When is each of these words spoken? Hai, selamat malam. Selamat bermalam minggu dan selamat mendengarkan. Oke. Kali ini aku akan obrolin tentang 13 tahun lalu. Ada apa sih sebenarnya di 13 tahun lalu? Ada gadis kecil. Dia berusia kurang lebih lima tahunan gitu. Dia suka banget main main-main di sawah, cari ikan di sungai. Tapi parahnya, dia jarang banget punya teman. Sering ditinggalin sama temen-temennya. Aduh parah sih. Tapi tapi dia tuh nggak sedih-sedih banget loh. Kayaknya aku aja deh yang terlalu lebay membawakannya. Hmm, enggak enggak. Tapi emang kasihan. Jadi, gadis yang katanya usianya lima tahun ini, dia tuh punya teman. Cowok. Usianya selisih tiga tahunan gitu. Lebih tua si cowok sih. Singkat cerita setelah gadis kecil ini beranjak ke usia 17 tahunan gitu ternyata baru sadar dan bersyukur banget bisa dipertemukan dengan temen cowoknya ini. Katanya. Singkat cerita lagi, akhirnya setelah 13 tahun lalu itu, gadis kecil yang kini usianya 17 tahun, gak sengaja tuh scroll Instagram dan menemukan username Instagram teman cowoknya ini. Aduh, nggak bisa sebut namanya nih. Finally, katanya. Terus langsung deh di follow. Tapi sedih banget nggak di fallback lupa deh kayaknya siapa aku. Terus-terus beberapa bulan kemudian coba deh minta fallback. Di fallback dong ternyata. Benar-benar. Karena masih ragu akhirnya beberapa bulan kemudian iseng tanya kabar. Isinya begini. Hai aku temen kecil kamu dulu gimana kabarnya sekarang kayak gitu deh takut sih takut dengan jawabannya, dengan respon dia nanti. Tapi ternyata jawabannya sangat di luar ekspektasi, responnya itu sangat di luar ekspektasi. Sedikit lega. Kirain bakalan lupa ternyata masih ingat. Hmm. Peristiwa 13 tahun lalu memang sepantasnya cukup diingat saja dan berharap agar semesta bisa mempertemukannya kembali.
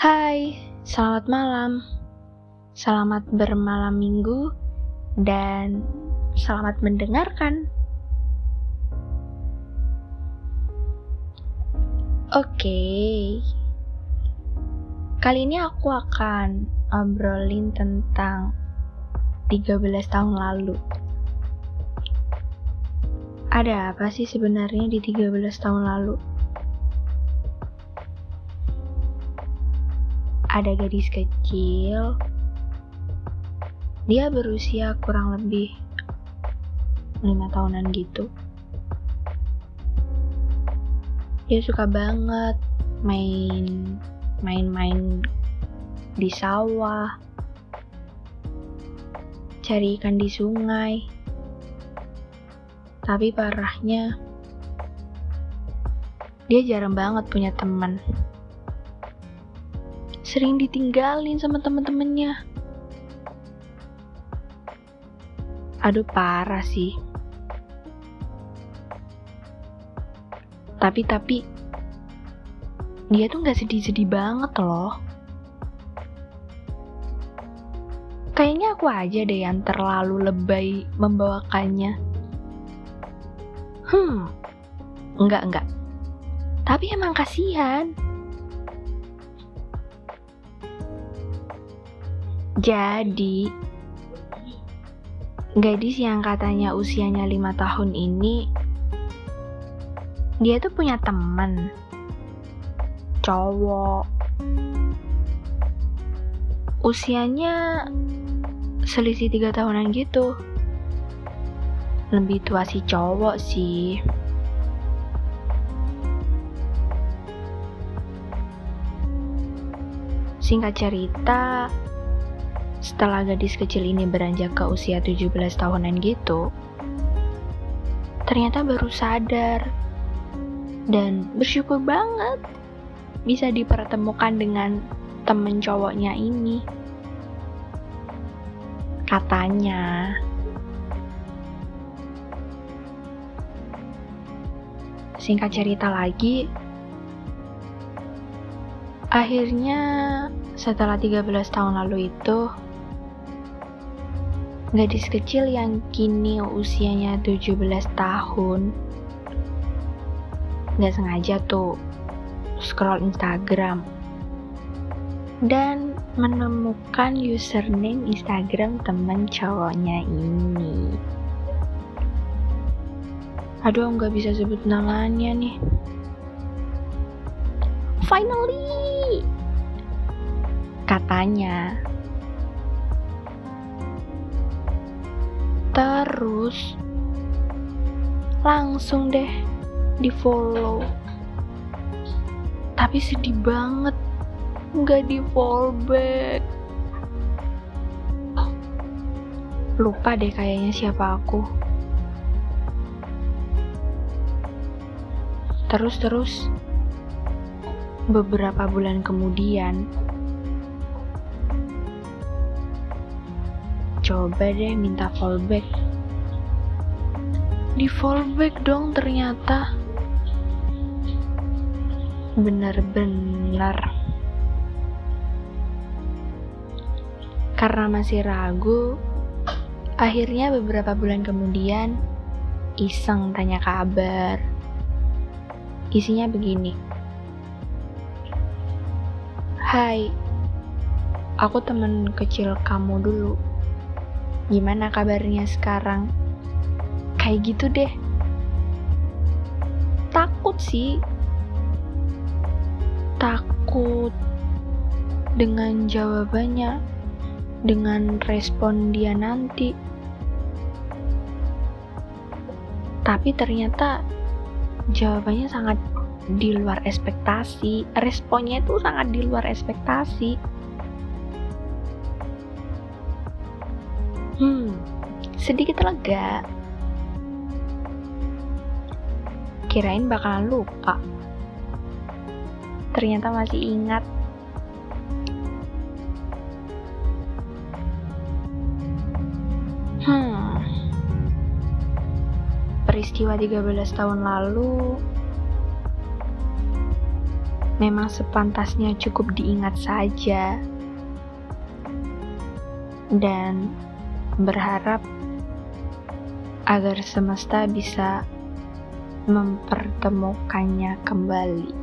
Hai, 0.00 0.56
selamat 0.80 1.28
malam. 1.28 1.84
Selamat 2.72 3.20
bermalam 3.36 4.00
minggu 4.00 4.48
dan 5.20 5.84
selamat 6.40 6.80
mendengarkan. 6.80 7.68
Oke. 12.32 12.80
Kali 15.20 15.44
ini 15.44 15.60
aku 15.60 15.92
akan 15.92 16.64
obrolin 16.96 17.68
tentang 17.76 18.56
13 19.52 19.84
tahun 20.08 20.32
lalu. 20.32 20.80
Ada 23.52 23.92
apa 23.92 24.08
sih 24.08 24.24
sebenarnya 24.24 24.88
di 24.88 24.96
13 24.96 25.28
tahun 25.60 25.84
lalu? 25.84 26.29
Ada 30.50 30.74
gadis 30.74 31.06
kecil. 31.14 32.18
Dia 34.10 34.26
berusia 34.34 34.98
kurang 34.98 35.38
lebih 35.38 35.70
lima 37.22 37.46
tahunan 37.54 37.86
gitu. 37.94 38.26
Dia 41.46 41.62
suka 41.62 41.86
banget 41.86 42.58
main 43.06 43.94
main-main 44.42 45.22
di 46.18 46.26
sawah, 46.26 47.14
cari 49.62 50.02
ikan 50.02 50.18
di 50.18 50.26
sungai. 50.26 51.06
Tapi 53.06 53.30
parahnya, 53.30 54.18
dia 56.50 56.60
jarang 56.66 56.98
banget 56.98 57.30
punya 57.30 57.54
teman. 57.54 58.02
Sering 60.20 60.60
ditinggalin 60.60 61.40
sama 61.40 61.58
temen-temennya. 61.60 62.44
Aduh 65.80 66.04
parah 66.04 66.60
sih. 66.60 66.92
Tapi 70.80 71.00
tapi 71.08 71.36
dia 73.10 73.26
tuh 73.26 73.42
nggak 73.42 73.58
sedih-sedih 73.58 74.08
banget 74.08 74.52
loh. 74.60 74.96
Kayaknya 78.36 78.68
aku 78.72 78.86
aja 78.88 79.20
deh 79.28 79.40
yang 79.44 79.60
terlalu 79.66 80.32
lebay 80.32 80.88
membawakannya. 80.96 82.00
Hmm, 83.84 84.30
enggak 85.20 85.42
enggak. 85.44 85.66
Tapi 86.64 86.86
emang 86.94 87.12
kasihan. 87.12 87.92
Jadi, 92.58 93.46
gadis 95.54 96.02
yang 96.02 96.18
katanya 96.18 96.74
usianya 96.74 97.22
lima 97.30 97.54
tahun 97.54 97.94
ini, 97.94 98.50
dia 100.42 100.58
tuh 100.58 100.74
punya 100.74 100.98
teman. 101.06 101.70
Cowok. 103.22 104.08
Usianya 106.82 107.86
selisih 108.82 109.30
tiga 109.30 109.54
tahunan 109.54 109.94
gitu. 109.94 110.34
Lebih 112.10 112.42
tua 112.42 112.66
si 112.66 112.82
cowok 112.82 113.36
sih. 113.38 114.02
Singkat 120.42 120.72
cerita 120.74 121.70
setelah 122.80 123.24
gadis 123.24 123.56
kecil 123.60 123.84
ini 123.84 124.08
beranjak 124.08 124.56
ke 124.56 124.64
usia 124.64 125.00
17 125.04 125.30
tahunan 125.56 126.00
gitu 126.00 126.48
ternyata 128.24 128.62
baru 128.62 128.88
sadar 128.88 129.68
dan 130.90 131.28
bersyukur 131.36 131.78
banget 131.78 132.40
bisa 133.24 133.52
dipertemukan 133.52 134.38
dengan 134.40 134.80
temen 135.28 135.60
cowoknya 135.60 136.16
ini. 136.16 136.64
Katanya. 139.04 140.14
Singkat 145.20 145.52
cerita 145.52 145.92
lagi, 145.92 146.48
akhirnya 149.12 149.78
setelah 150.56 150.96
13 150.96 151.28
tahun 151.52 151.76
lalu 151.76 152.08
itu, 152.08 152.48
gadis 154.70 155.10
kecil 155.10 155.50
yang 155.50 155.82
kini 155.90 156.38
usianya 156.38 157.18
17 157.26 157.58
tahun, 157.98 158.70
gak 160.78 160.94
sengaja 160.94 161.42
tuh 161.50 161.74
scroll 162.62 163.02
Instagram 163.02 163.82
dan 165.42 165.96
menemukan 166.14 167.18
username 167.18 168.06
Instagram 168.06 168.78
teman 168.86 169.26
cowoknya 169.26 170.06
ini. 170.06 170.94
Aduh, 173.66 173.92
nggak 173.92 174.12
bisa 174.16 174.32
sebut 174.32 174.60
namanya 174.64 175.36
nih. 175.36 175.56
Finally, 178.08 179.20
katanya. 180.88 181.76
Terus 185.70 186.74
langsung 188.42 189.12
deh 189.12 189.30
di 190.02 190.10
follow. 190.10 190.82
Tapi 192.74 192.98
sedih 192.98 193.36
banget 193.44 193.94
nggak 194.70 195.10
di 195.10 195.18
fallback 195.34 196.42
lupa 199.80 200.12
deh 200.12 200.28
kayaknya 200.28 200.70
siapa 200.76 201.16
aku. 201.16 201.40
Terus-terus 205.72 206.52
beberapa 208.12 208.68
bulan 208.68 209.00
kemudian 209.00 209.88
coba 214.10 214.50
deh 214.50 214.74
minta 214.74 215.06
fallback. 215.22 215.62
Di 217.78 217.86
fallback 217.86 218.58
dong 218.66 218.90
ternyata. 218.90 219.70
Benar-benar. 222.34 223.78
Karena 227.54 227.86
masih 227.86 228.26
ragu 228.26 228.98
akhirnya 229.94 230.50
beberapa 230.58 230.98
bulan 230.98 231.22
kemudian 231.22 231.94
iseng 232.82 233.30
tanya 233.30 233.62
kabar. 233.62 234.42
Isinya 235.94 236.26
begini. 236.26 236.74
Hai 239.62 240.10
aku 241.38 241.62
temen 241.62 242.10
kecil 242.18 242.58
kamu 242.66 242.98
dulu 243.06 243.49
gimana 244.50 244.90
kabarnya 244.90 245.46
sekarang 245.46 246.10
kayak 247.16 247.54
gitu 247.54 247.70
deh 247.70 247.92
takut 250.10 250.58
sih 250.58 250.98
takut 253.20 254.10
dengan 255.36 255.86
jawabannya, 255.86 256.80
dengan 257.62 258.18
respon 258.26 258.90
dia 258.90 259.14
nanti. 259.14 259.76
Tapi 263.04 263.30
ternyata 263.36 264.00
jawabannya 264.90 265.46
sangat 265.46 265.78
di 266.40 266.56
luar 266.56 266.80
ekspektasi, 266.88 267.86
responnya 268.00 268.64
itu 268.64 268.80
sangat 268.80 269.12
di 269.12 269.20
luar 269.22 269.44
ekspektasi. 269.44 270.40
Sedikit 275.50 275.82
lega. 275.82 276.46
Kirain 279.66 280.06
bakalan 280.06 280.46
lupa 280.46 280.94
ternyata 282.94 283.34
masih 283.34 283.58
ingat. 283.58 284.06
Hmm. 290.06 290.62
Peristiwa 292.86 293.34
13 293.34 293.90
tahun 293.98 294.22
lalu 294.22 295.02
memang 297.82 298.06
sepantasnya 298.06 298.94
cukup 299.02 299.34
diingat 299.34 299.74
saja 299.74 300.62
dan 303.10 303.66
berharap 304.38 305.02
agar 306.70 307.02
semesta 307.02 307.66
bisa 307.66 308.22
mempertemukannya 309.26 310.94
kembali. 311.02 311.79